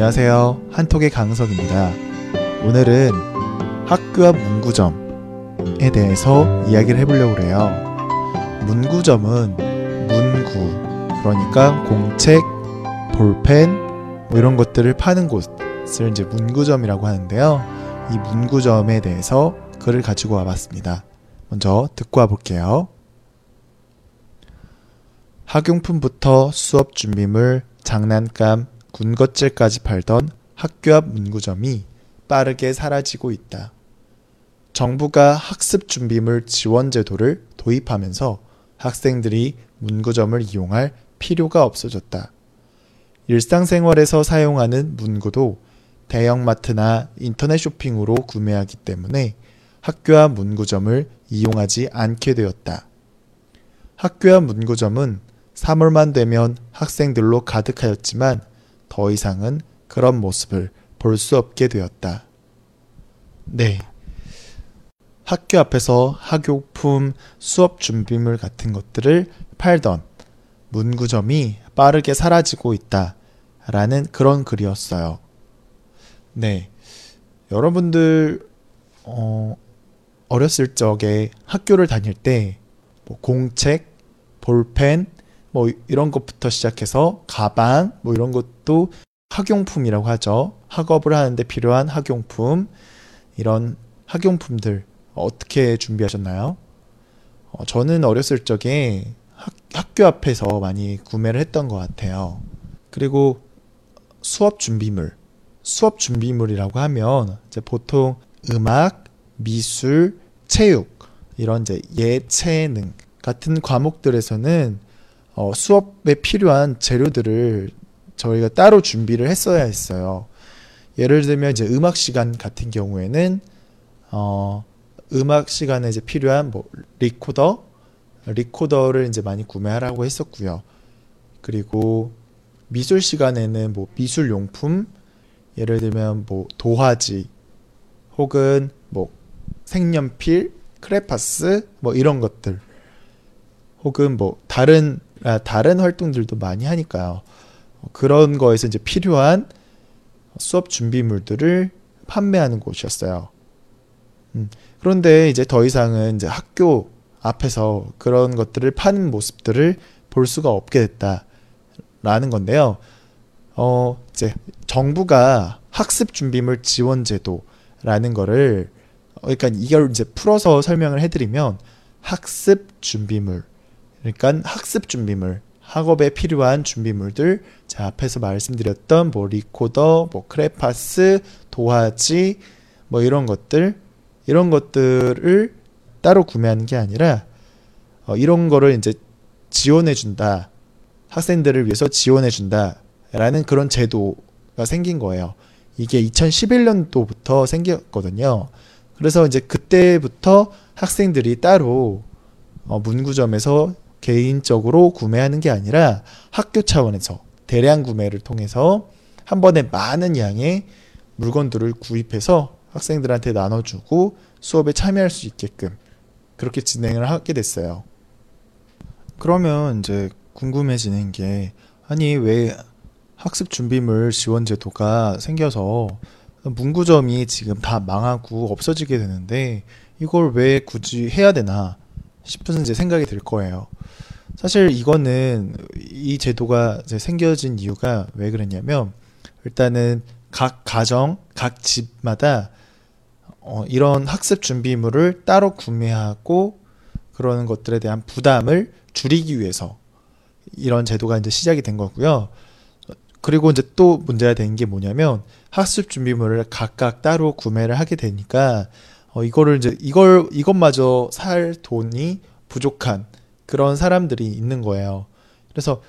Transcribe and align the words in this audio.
안녕하세요. 0.00 0.68
한톡의 0.72 1.10
강석입니다. 1.10 1.90
오늘은 2.64 3.10
학교 3.84 4.24
앞 4.24 4.34
문구점에 4.34 5.92
대해서 5.92 6.64
이야기를 6.64 6.98
해보려고 7.00 7.38
해요. 7.42 7.68
문구점은 8.64 9.58
문구, 9.58 11.22
그러니까 11.22 11.84
공책, 11.84 12.40
볼펜, 13.12 13.68
뭐 14.30 14.38
이런 14.38 14.56
것들을 14.56 14.90
파는 14.94 15.28
곳을 15.28 16.08
이제 16.10 16.24
문구점이라고 16.24 17.06
하는데요. 17.06 17.62
이 18.10 18.16
문구점에 18.16 19.02
대해서 19.02 19.54
글을 19.80 20.00
가지고 20.00 20.36
와봤습니다. 20.36 21.04
먼저 21.50 21.90
듣고 21.94 22.20
와볼게요. 22.20 22.88
학용품부터 25.44 26.52
수업 26.52 26.94
준비물, 26.94 27.64
장난감, 27.84 28.66
군것질까지 28.92 29.80
팔던 29.80 30.28
학교 30.54 30.94
앞 30.94 31.08
문구점이 31.08 31.84
빠르게 32.28 32.72
사라지고 32.72 33.30
있다. 33.30 33.72
정부가 34.72 35.34
학습 35.34 35.88
준비물 35.88 36.46
지원 36.46 36.90
제도를 36.90 37.44
도입하면서 37.56 38.40
학생들이 38.76 39.56
문구점을 39.78 40.40
이용할 40.42 40.92
필요가 41.18 41.64
없어졌다. 41.64 42.32
일상생활에서 43.26 44.22
사용하는 44.22 44.96
문구도 44.96 45.58
대형마트나 46.08 47.08
인터넷 47.18 47.58
쇼핑으로 47.58 48.14
구매하기 48.14 48.78
때문에 48.78 49.36
학교 49.80 50.16
앞 50.18 50.32
문구점을 50.32 51.08
이용하지 51.30 51.88
않게 51.92 52.34
되었다. 52.34 52.86
학교 53.96 54.34
앞 54.34 54.44
문구점은 54.44 55.20
3월만 55.54 56.14
되면 56.14 56.56
학생들로 56.72 57.42
가득하였지만 57.42 58.40
더 58.90 59.10
이상은 59.10 59.62
그런 59.88 60.20
모습을 60.20 60.70
볼 60.98 61.16
수 61.16 61.38
없게 61.38 61.68
되었다. 61.68 62.24
네. 63.46 63.78
학교 65.24 65.58
앞에서 65.58 66.10
학용품, 66.18 67.14
수업 67.38 67.80
준비물 67.80 68.36
같은 68.36 68.72
것들을 68.74 69.26
팔던 69.56 70.02
문구점이 70.68 71.56
빠르게 71.74 72.12
사라지고 72.12 72.74
있다. 72.74 73.16
라는 73.68 74.04
그런 74.12 74.44
글이었어요. 74.44 75.20
네. 76.34 76.70
여러분들, 77.50 78.46
어, 79.04 79.56
어렸을 80.28 80.74
적에 80.74 81.30
학교를 81.46 81.86
다닐 81.86 82.12
때 82.12 82.60
뭐 83.10 83.18
공책, 83.20 83.88
볼펜, 84.40 85.06
뭐 85.52 85.68
이런 85.88 86.10
것부터 86.10 86.50
시작해서 86.50 87.24
가방, 87.26 87.92
뭐 88.02 88.14
이런 88.14 88.32
것도 88.32 88.92
학용품이라고 89.30 90.06
하죠. 90.08 90.58
학업을 90.68 91.14
하는데 91.14 91.42
필요한 91.44 91.88
학용품, 91.88 92.68
이런 93.36 93.76
학용품들 94.06 94.84
어떻게 95.14 95.76
준비하셨나요? 95.76 96.56
어, 97.52 97.64
저는 97.64 98.04
어렸을 98.04 98.44
적에 98.44 99.14
학, 99.34 99.54
학교 99.72 100.06
앞에서 100.06 100.60
많이 100.60 100.98
구매를 101.02 101.40
했던 101.40 101.68
것 101.68 101.76
같아요. 101.76 102.40
그리고 102.90 103.40
수업 104.22 104.58
준비물, 104.58 105.16
수업 105.62 105.98
준비물이라고 105.98 106.78
하면 106.78 107.38
이제 107.48 107.60
보통 107.60 108.16
음악, 108.52 109.04
미술, 109.36 110.18
체육 110.46 110.98
이런 111.36 111.62
이제 111.62 111.80
예체능 111.96 112.92
같은 113.22 113.60
과목들에서는 113.60 114.80
어, 115.34 115.52
수업에 115.54 116.14
필요한 116.14 116.78
재료들을 116.78 117.70
저희가 118.16 118.48
따로 118.48 118.80
준비를 118.80 119.28
했어야 119.28 119.64
했어요. 119.64 120.26
예를 120.98 121.22
들면 121.22 121.52
이제 121.52 121.66
음악 121.66 121.96
시간 121.96 122.36
같은 122.36 122.70
경우에는 122.70 123.40
어, 124.10 124.64
음악 125.12 125.48
시간에 125.48 125.88
이제 125.88 126.00
필요한 126.00 126.50
뭐 126.50 126.64
리코더, 126.98 127.64
리코더를 128.26 129.06
이제 129.06 129.22
많이 129.22 129.46
구매하라고 129.46 130.04
했었고요. 130.04 130.62
그리고 131.40 132.12
미술 132.68 133.00
시간에는 133.00 133.72
뭐 133.72 133.88
미술 133.94 134.28
용품, 134.28 134.86
예를 135.56 135.80
들면 135.80 136.26
뭐 136.28 136.46
도화지 136.58 137.28
혹은 138.18 138.70
뭐 138.90 139.10
색연필, 139.64 140.52
크레파스 140.80 141.68
뭐 141.80 141.94
이런 141.94 142.20
것들 142.20 142.60
혹은 143.82 144.16
뭐 144.16 144.40
다른 144.46 145.00
아, 145.00 145.09
다른 145.44 145.80
활동들도 145.80 146.36
많이 146.36 146.64
하니까요. 146.64 147.22
그런 147.92 148.38
거에서 148.38 148.66
이제 148.66 148.78
필요한 148.78 149.48
수업 150.38 150.68
준비물들을 150.68 151.70
판매하는 152.06 152.60
곳이었어요. 152.60 153.28
음, 154.34 154.48
그런데 154.80 155.28
이제 155.28 155.44
더 155.44 155.64
이상은 155.64 156.16
이제 156.16 156.26
학교 156.26 156.90
앞에서 157.20 157.86
그런 157.98 158.34
것들을 158.34 158.70
파는 158.70 159.10
모습들을 159.10 159.76
볼 160.08 160.26
수가 160.26 160.50
없게 160.50 160.86
됐다라는 160.86 162.30
건데요. 162.30 162.78
어, 163.56 164.02
이제 164.10 164.34
정부가 164.66 165.60
학습 165.70 166.12
준비물 166.12 166.62
지원 166.62 167.04
제도라는 167.04 168.14
거를 168.14 168.70
어, 169.16 169.20
그러니까 169.22 169.50
이걸 169.52 169.90
이제 169.90 170.04
풀어서 170.04 170.62
설명을 170.62 171.00
해드리면 171.00 171.58
학습 172.00 172.80
준비물 172.80 173.44
그러니까 174.00 174.40
학습 174.44 174.88
준비물 174.88 175.40
학업에 175.60 176.10
필요한 176.10 176.64
준비물들 176.64 177.42
자 177.66 177.86
앞에서 177.86 178.18
말씀드렸던 178.20 179.10
뭐 179.12 179.26
리코더 179.26 180.08
뭐 180.12 180.26
크레파스 180.26 181.20
도화지 181.50 182.38
뭐 182.88 183.02
이런 183.02 183.26
것들 183.26 183.78
이런 184.26 184.50
것들을 184.50 185.54
따로 186.00 186.24
구매하는 186.24 186.66
게 186.66 186.76
아니라 186.76 187.24
어, 188.06 188.16
이런 188.16 188.48
거를 188.48 188.72
이제 188.74 188.92
지원해 189.50 189.94
준다 189.94 190.50
학생들을 191.08 191.66
위해서 191.66 191.88
지원해 191.88 192.30
준다라는 192.30 193.44
그런 193.46 193.68
제도가 193.68 194.64
생긴 194.64 194.98
거예요. 194.98 195.34
이게 195.76 196.02
2011년도부터 196.02 197.46
생겼거든요. 197.46 198.48
그래서 198.96 199.26
이제 199.26 199.40
그때부터 199.40 200.52
학생들이 200.74 201.40
따로 201.40 202.02
어, 202.66 202.78
문구점에서 202.80 203.74
개인적으로 204.00 204.90
구매하는 204.90 205.40
게 205.40 205.50
아니라 205.50 206.02
학교 206.30 206.62
차원에서 206.62 207.22
대량 207.46 207.82
구매를 207.82 208.20
통해서 208.20 208.90
한 209.24 209.40
번에 209.40 209.62
많은 209.62 210.16
양의 210.16 210.66
물건들을 211.16 211.72
구입해서 211.74 212.56
학생들한테 212.72 213.32
나눠주고 213.32 214.16
수업에 214.40 214.72
참여할 214.72 215.10
수 215.10 215.26
있게끔 215.26 215.76
그렇게 216.36 216.60
진행을 216.60 217.10
하게 217.10 217.32
됐어요. 217.32 217.84
그러면 219.18 219.80
이제 219.80 220.08
궁금해지는 220.32 221.12
게 221.12 221.52
아니 221.86 222.16
왜 222.16 222.56
학습 223.16 223.50
준비물 223.50 224.12
지원 224.12 224.46
제도가 224.46 225.18
생겨서 225.18 225.88
문구점이 226.42 227.26
지금 227.26 227.56
다 227.56 227.80
망하고 227.80 228.50
없어지게 228.50 228.96
되는데 228.96 229.64
이걸 229.98 230.32
왜 230.32 230.60
굳이 230.60 231.10
해야 231.10 231.32
되나 231.32 231.76
싶은 232.24 232.60
이제 232.60 232.74
생각이 232.74 233.06
들 233.06 233.18
거예요. 233.18 233.66
사실 234.36 234.70
이거는 234.70 235.54
이 235.90 236.18
제도가 236.18 236.82
생겨진 236.86 237.58
이유가 237.58 238.06
왜 238.14 238.30
그랬냐면 238.30 238.92
일단은 239.44 240.02
각 240.30 240.62
가정, 240.64 241.18
각 241.34 241.62
집마다 241.62 242.50
어, 243.40 243.64
이런 243.68 244.06
학습 244.06 244.42
준비물을 244.42 245.22
따로 245.24 245.54
구매하고 245.54 246.60
그러는 247.12 247.46
것들에 247.46 247.78
대한 247.78 248.02
부담을 248.06 248.72
줄이기 248.92 249.40
위해서 249.40 249.78
이런 250.56 250.84
제도가 250.84 251.18
이제 251.18 251.30
시작이 251.30 251.62
된 251.62 251.76
거고요. 251.76 252.28
그리고 253.20 253.50
이제 253.50 253.62
또 253.76 253.98
문제가 253.98 254.34
되는 254.34 254.56
게 254.56 254.64
뭐냐면 254.64 255.22
학습 255.50 255.90
준비물을 255.90 256.44
각각 256.48 257.02
따로 257.02 257.32
구매를 257.32 257.78
하게 257.78 257.96
되니까 257.96 258.68
어, 259.12 259.24
이거를 259.24 259.56
이제 259.56 259.76
이걸 259.80 260.28
이것마저 260.32 261.10
살 261.12 261.54
돈이 261.60 262.20
부족한 262.48 263.06
그런 263.46 263.76
사람들이 263.76 264.26
있는 264.26 264.62
거예요. 264.62 265.06
그래서 265.50 265.82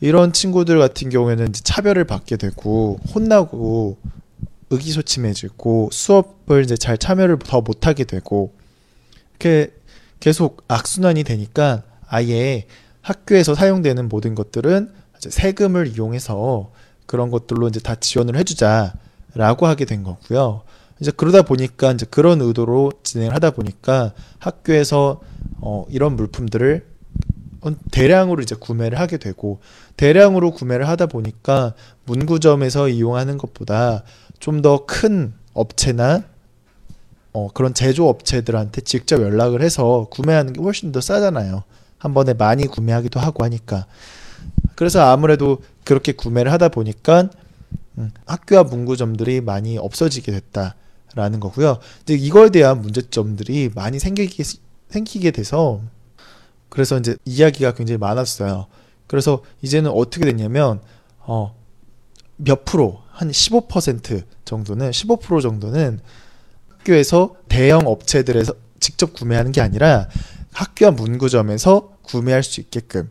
이런 0.00 0.32
친구들 0.32 0.78
같은 0.78 1.10
경우에는 1.10 1.52
차별을 1.52 2.04
받게 2.04 2.36
되고 2.36 3.00
혼나고 3.14 3.98
의기소침해지고 4.70 5.90
수업을 5.92 6.62
이제 6.62 6.76
잘 6.76 6.98
참여를 6.98 7.38
더 7.40 7.60
못하게 7.60 8.04
되고 8.04 8.52
이렇게 9.30 9.72
계속 10.20 10.62
악순환이 10.68 11.24
되니까 11.24 11.82
아예 12.06 12.66
학교에서 13.02 13.54
사용되는 13.54 14.08
모든 14.08 14.34
것들은 14.34 14.92
세금을 15.18 15.88
이용해서 15.88 16.70
그런 17.06 17.30
것들로 17.30 17.68
이제 17.68 17.80
다 17.80 17.94
지원을 17.94 18.36
해주자라고 18.36 19.66
하게 19.66 19.84
된 19.84 20.04
거고요. 20.04 20.62
이제 21.00 21.10
그러다 21.10 21.42
보니까 21.42 21.92
이제 21.92 22.06
그런 22.10 22.40
의도로 22.40 22.92
진행을 23.02 23.34
하다 23.34 23.52
보니까 23.52 24.12
학교에서 24.38 25.20
어, 25.60 25.84
이런 25.90 26.16
물품들을 26.16 26.86
대량으로 27.90 28.42
이제 28.42 28.54
구매를 28.54 28.98
하게 28.98 29.16
되고 29.18 29.60
대량으로 29.96 30.52
구매를 30.52 30.88
하다 30.88 31.06
보니까 31.06 31.74
문구점에서 32.06 32.88
이용하는 32.88 33.36
것보다 33.38 34.04
좀 34.40 34.62
더 34.62 34.86
큰 34.86 35.34
업체나 35.54 36.22
어, 37.32 37.48
그런 37.52 37.74
제조업체들한테 37.74 38.80
직접 38.82 39.20
연락을 39.20 39.60
해서 39.62 40.06
구매하는 40.10 40.52
게 40.52 40.60
훨씬 40.62 40.92
더 40.92 41.00
싸잖아요. 41.00 41.62
한 41.98 42.14
번에 42.14 42.32
많이 42.32 42.66
구매하기도 42.66 43.18
하고 43.20 43.44
하니까. 43.44 43.86
그래서 44.76 45.00
아무래도 45.02 45.58
그렇게 45.84 46.12
구매를 46.12 46.52
하다 46.52 46.68
보니까 46.68 47.28
음, 47.98 48.12
학교 48.26 48.58
앞 48.58 48.68
문구점들이 48.68 49.40
많이 49.40 49.76
없어지게 49.78 50.30
됐다 50.32 50.76
라는 51.18 51.40
거고요. 51.40 51.78
근데 52.06 52.14
이거에 52.14 52.50
대한 52.50 52.80
문제점들이 52.80 53.70
많이 53.74 53.98
생기게 53.98 54.44
생기게 54.88 55.32
돼서 55.32 55.80
그래서 56.68 56.96
이제 56.96 57.16
이야기가 57.24 57.74
굉장히 57.74 57.98
많았어요. 57.98 58.66
그래서 59.08 59.42
이제는 59.60 59.90
어떻게 59.90 60.26
됐냐면 60.26 60.80
어, 61.18 61.56
몇 62.36 62.64
프로 62.64 63.00
한 63.10 63.30
15% 63.30 64.22
정도는 64.44 64.90
15% 64.90 65.42
정도는 65.42 65.98
학교에서 66.68 67.34
대형 67.48 67.86
업체들에서 67.86 68.54
직접 68.78 69.12
구매하는 69.12 69.50
게 69.50 69.60
아니라 69.60 70.08
학교 70.52 70.86
앞 70.86 70.94
문구점에서 70.94 71.96
구매할 72.02 72.44
수 72.44 72.60
있게끔 72.60 73.10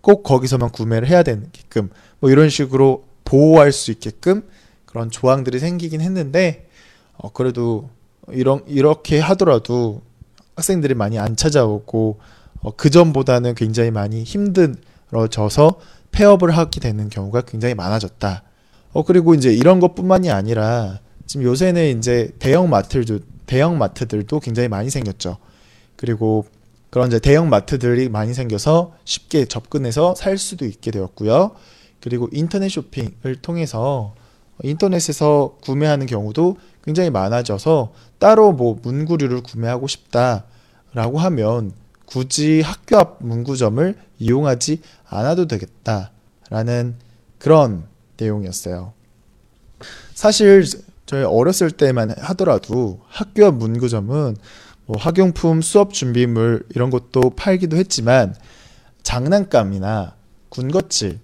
꼭 0.00 0.22
거기서만 0.22 0.70
구매를 0.70 1.06
해야 1.06 1.22
되게끔 1.22 1.90
뭐 2.18 2.30
이런 2.30 2.48
식으로 2.48 3.04
보호할 3.26 3.72
수 3.72 3.90
있게끔 3.90 4.48
그런 4.86 5.10
조항들이 5.10 5.58
생기긴 5.58 6.00
했는데 6.00 6.66
어 7.22 7.30
그래도 7.32 7.88
이런 8.28 8.62
이렇게 8.66 9.20
하더라도 9.20 10.02
학생들이 10.56 10.94
많이 10.94 11.18
안 11.18 11.36
찾아오고 11.36 12.18
어, 12.60 12.76
그 12.76 12.90
전보다는 12.90 13.54
굉장히 13.54 13.90
많이 13.90 14.24
힘들어져서 14.24 15.80
폐업을 16.10 16.50
하게 16.50 16.80
되는 16.80 17.08
경우가 17.08 17.42
굉장히 17.42 17.74
많아졌다. 17.74 18.42
어 18.92 19.04
그리고 19.04 19.34
이제 19.34 19.54
이런 19.54 19.80
것뿐만이 19.80 20.30
아니라 20.30 21.00
지금 21.26 21.46
요새는 21.46 21.98
이제 21.98 22.32
대형 22.38 22.68
마트들도 22.68 23.24
대형 23.46 23.78
마트들도 23.78 24.40
굉장히 24.40 24.68
많이 24.68 24.90
생겼죠. 24.90 25.38
그리고 25.96 26.44
그런 26.90 27.08
이제 27.08 27.18
대형 27.18 27.48
마트들이 27.48 28.08
많이 28.08 28.34
생겨서 28.34 28.94
쉽게 29.04 29.46
접근해서 29.46 30.14
살 30.14 30.36
수도 30.36 30.66
있게 30.66 30.90
되었고요. 30.90 31.52
그리고 32.00 32.28
인터넷 32.32 32.68
쇼핑을 32.68 33.36
통해서 33.40 34.14
인터넷에서 34.62 35.56
구매하는 35.62 36.06
경우도 36.06 36.56
굉장히 36.84 37.10
많아져서 37.10 37.92
따로 38.18 38.52
뭐 38.52 38.78
문구류를 38.82 39.42
구매하고 39.42 39.86
싶다라고 39.86 41.18
하면 41.18 41.72
굳이 42.06 42.60
학교 42.60 42.98
앞 42.98 43.18
문구점을 43.20 43.96
이용하지 44.18 44.82
않아도 45.08 45.46
되겠다라는 45.46 46.96
그런 47.38 47.84
내용이었어요. 48.18 48.92
사실 50.14 50.64
저희 51.06 51.24
어렸을 51.24 51.70
때만 51.70 52.10
하더라도 52.18 53.00
학교 53.08 53.46
앞 53.46 53.54
문구점은 53.54 54.36
뭐 54.86 54.96
학용품, 54.98 55.62
수업 55.62 55.92
준비물 55.92 56.66
이런 56.74 56.90
것도 56.90 57.30
팔기도 57.36 57.76
했지만 57.76 58.34
장난감이나 59.02 60.14
군것질 60.48 61.20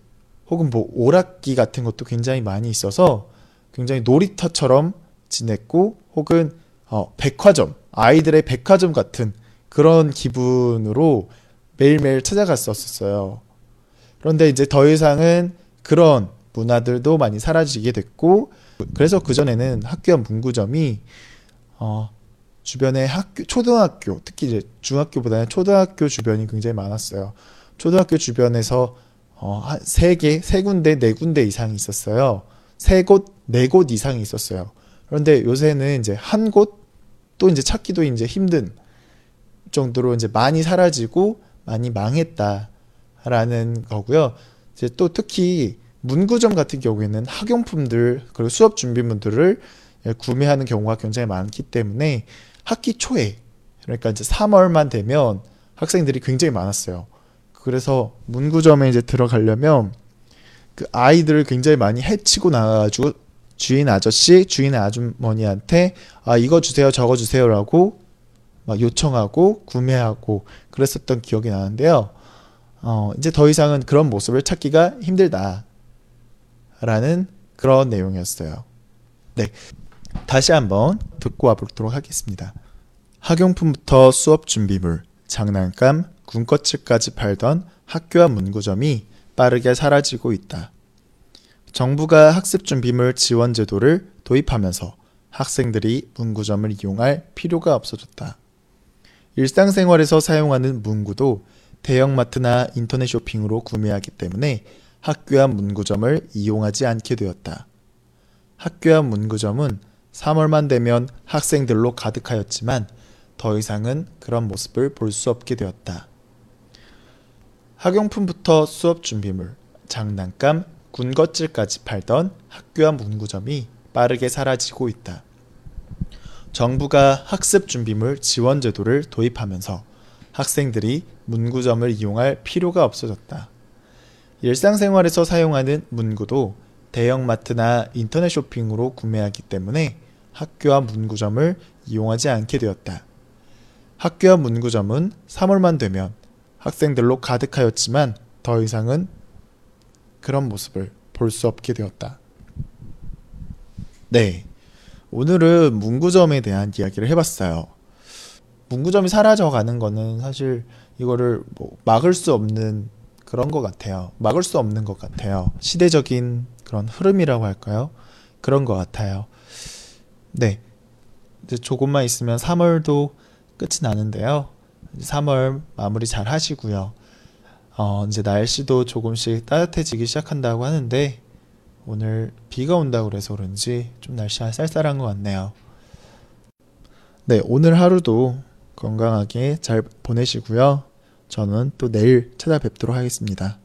혹은 0.50 0.70
뭐 0.70 0.88
오락기 0.92 1.54
같은 1.54 1.84
것도 1.84 2.04
굉장히 2.04 2.40
많이 2.40 2.70
있어서 2.70 3.28
굉장히 3.72 4.00
놀이터처럼 4.02 4.92
지냈고 5.28 5.98
혹은 6.14 6.52
어, 6.86 7.12
백화점 7.16 7.74
아이들의 7.92 8.42
백화점 8.42 8.92
같은 8.92 9.32
그런 9.68 10.10
기분으로 10.10 11.28
매일매일 11.76 12.22
찾아갔었어요. 12.22 13.40
그런데 14.20 14.48
이제 14.48 14.66
더 14.66 14.86
이상은 14.88 15.52
그런 15.82 16.28
문화들도 16.54 17.18
많이 17.18 17.38
사라지게 17.38 17.92
됐고 17.92 18.52
그래서 18.94 19.20
그전에는 19.20 19.82
학교 19.84 20.12
의 20.12 20.18
문구점이 20.18 21.00
어, 21.78 22.10
주변에 22.62 23.04
학교 23.04 23.44
초등학교 23.44 24.20
특히 24.24 24.48
이제 24.48 24.62
중학교보다는 24.80 25.48
초등학교 25.48 26.08
주변이 26.08 26.46
굉장히 26.46 26.74
많았어요. 26.74 27.32
초등학교 27.78 28.18
주변에서 28.18 28.96
어, 29.40 29.58
한세 29.58 30.16
개, 30.16 30.40
세 30.40 30.62
군데, 30.62 30.98
네 30.98 31.12
군데 31.12 31.42
이상이 31.44 31.74
있었어요. 31.74 32.42
세 32.76 33.02
곳, 33.04 33.26
네 33.46 33.68
곳 33.68 33.90
이상이 33.90 34.20
있었어요. 34.20 34.70
그런데 35.06 35.42
요새는 35.44 36.00
이제 36.00 36.14
한 36.14 36.50
곳, 36.50 36.78
또 37.38 37.48
이제 37.48 37.62
찾기도 37.62 38.02
이제 38.02 38.26
힘든 38.26 38.74
정도로 39.70 40.14
이제 40.14 40.28
많이 40.28 40.62
사라지고 40.62 41.40
많이 41.64 41.90
망했다라는 41.90 43.84
거고요. 43.88 44.34
이제 44.74 44.88
또 44.96 45.08
특히 45.12 45.78
문구점 46.00 46.54
같은 46.54 46.80
경우에는 46.80 47.26
학용품들 47.26 48.22
그리고 48.32 48.48
수업 48.48 48.76
준비물들을 48.76 49.60
구매하는 50.18 50.64
경우가 50.64 50.96
굉장히 50.96 51.26
많기 51.26 51.62
때문에 51.62 52.24
학기 52.64 52.94
초에 52.94 53.36
그러니까 53.82 54.10
이제 54.10 54.24
3월만 54.24 54.90
되면 54.90 55.40
학생들이 55.74 56.20
굉장히 56.20 56.50
많았어요. 56.52 57.06
그래서 57.62 58.14
문구점에 58.26 58.88
이제 58.88 59.00
들어가려면 59.00 59.92
그 60.74 60.86
아이들을 60.92 61.44
굉장히 61.44 61.76
많이 61.76 62.00
해치고 62.00 62.50
나가가지고 62.50 63.12
주인 63.56 63.88
아저씨, 63.88 64.46
주인 64.46 64.74
아주머니한테 64.74 65.94
아 66.24 66.36
이거 66.36 66.60
주세요, 66.60 66.90
저거 66.90 67.16
주세요라고 67.16 68.00
막 68.64 68.80
요청하고 68.80 69.64
구매하고 69.64 70.44
그랬었던 70.70 71.22
기억이 71.22 71.50
나는데요. 71.50 72.10
어, 72.80 73.10
이제 73.18 73.30
더 73.32 73.48
이상은 73.48 73.80
그런 73.80 74.08
모습을 74.08 74.42
찾기가 74.42 74.96
힘들다. 75.02 75.64
라는 76.80 77.26
그런 77.56 77.88
내용이었어요. 77.88 78.62
네. 79.34 79.48
다시 80.26 80.52
한번 80.52 81.00
듣고 81.18 81.48
와보도록 81.48 81.92
하겠습니다. 81.92 82.54
학용품부터 83.18 84.12
수업 84.12 84.46
준비물, 84.46 85.02
장난감, 85.26 86.04
군것질까지 86.28 87.12
팔던 87.12 87.64
학교 87.86 88.22
앞 88.22 88.32
문구점이 88.32 89.06
빠르게 89.34 89.74
사라지고 89.74 90.32
있다. 90.32 90.72
정부가 91.72 92.30
학습 92.32 92.64
준비물 92.64 93.14
지원 93.14 93.54
제도를 93.54 94.10
도입하면서 94.24 94.94
학생들이 95.30 96.10
문구점을 96.16 96.70
이용할 96.72 97.26
필요가 97.34 97.74
없어졌다. 97.74 98.36
일상생활에서 99.36 100.20
사용하는 100.20 100.82
문구도 100.82 101.46
대형마트나 101.82 102.66
인터넷 102.76 103.06
쇼핑으로 103.06 103.60
구매하기 103.60 104.10
때문에 104.12 104.64
학교 105.00 105.40
앞 105.40 105.54
문구점을 105.54 106.28
이용하지 106.34 106.86
않게 106.86 107.14
되었다. 107.14 107.66
학교 108.56 108.94
앞 108.96 109.06
문구점은 109.06 109.78
3월만 110.12 110.68
되면 110.68 111.08
학생들로 111.24 111.94
가득하였지만 111.94 112.88
더 113.38 113.56
이상은 113.56 114.08
그런 114.18 114.48
모습을 114.48 114.94
볼 114.94 115.12
수 115.12 115.30
없게 115.30 115.54
되었다. 115.54 116.08
학용품부터 117.78 118.66
수업 118.66 119.04
준비물, 119.04 119.54
장난감, 119.86 120.64
군것질까지 120.90 121.84
팔던 121.84 122.32
학교 122.48 122.88
앞 122.88 122.96
문구점이 122.96 123.68
빠르게 123.92 124.28
사라지고 124.28 124.88
있다. 124.88 125.22
정부가 126.52 127.22
학습 127.24 127.68
준비물 127.68 128.18
지원 128.18 128.60
제도를 128.60 129.04
도입하면서 129.04 129.84
학생들이 130.32 131.04
문구점을 131.26 131.88
이용할 131.92 132.40
필요가 132.42 132.84
없어졌다. 132.84 133.48
일상생활에서 134.42 135.22
사용하는 135.22 135.84
문구도 135.90 136.56
대형마트나 136.90 137.86
인터넷 137.94 138.28
쇼핑으로 138.28 138.94
구매하기 138.94 139.42
때문에 139.42 139.98
학교 140.32 140.72
앞 140.74 140.86
문구점을 140.86 141.56
이용하지 141.86 142.28
않게 142.28 142.58
되었다. 142.58 143.04
학교 143.98 144.32
앞 144.32 144.40
문구점은 144.40 145.12
3월만 145.28 145.78
되면 145.78 146.17
학생들로 146.58 147.20
가득하였지만 147.20 148.16
더 148.42 148.62
이상은 148.62 149.08
그런 150.20 150.48
모습을 150.48 150.92
볼 151.12 151.30
수 151.30 151.48
없게 151.48 151.72
되었다. 151.72 152.18
네. 154.08 154.44
오늘은 155.10 155.74
문구점에 155.78 156.40
대한 156.42 156.72
이야기를 156.76 157.08
해봤어요. 157.08 157.66
문구점이 158.68 159.08
사라져 159.08 159.50
가는 159.50 159.78
거는 159.78 160.20
사실 160.20 160.64
이거를 160.98 161.42
뭐 161.56 161.76
막을 161.84 162.14
수 162.14 162.32
없는 162.34 162.90
그런 163.24 163.50
것 163.50 163.62
같아요. 163.62 164.12
막을 164.18 164.42
수 164.42 164.58
없는 164.58 164.84
것 164.84 164.98
같아요. 164.98 165.52
시대적인 165.60 166.46
그런 166.64 166.88
흐름이라고 166.88 167.44
할까요? 167.44 167.90
그런 168.40 168.64
것 168.64 168.74
같아요. 168.74 169.26
네. 170.32 170.60
이제 171.44 171.56
조금만 171.56 172.04
있으면 172.04 172.36
3월도 172.38 173.12
끝이 173.56 173.80
나는데요. 173.82 174.50
3월 174.98 175.62
마무리 175.76 176.06
잘 176.06 176.28
하시고요. 176.28 176.92
어, 177.76 178.06
이제 178.06 178.22
날씨도 178.22 178.84
조금씩 178.84 179.46
따뜻해지기 179.46 180.06
시작한다고 180.06 180.64
하는데, 180.64 181.20
오늘 181.86 182.32
비가 182.50 182.76
온다고 182.76 183.08
그래서 183.08 183.34
그런지 183.34 183.90
좀 184.00 184.16
날씨가 184.16 184.52
쌀쌀한 184.52 184.98
것 184.98 185.06
같네요. 185.06 185.52
네, 187.24 187.40
오늘 187.44 187.78
하루도 187.78 188.38
건강하게 188.76 189.58
잘 189.60 189.82
보내시고요. 190.02 190.84
저는 191.28 191.72
또 191.78 191.90
내일 191.90 192.32
찾아뵙도록 192.38 192.96
하겠습니다. 192.96 193.58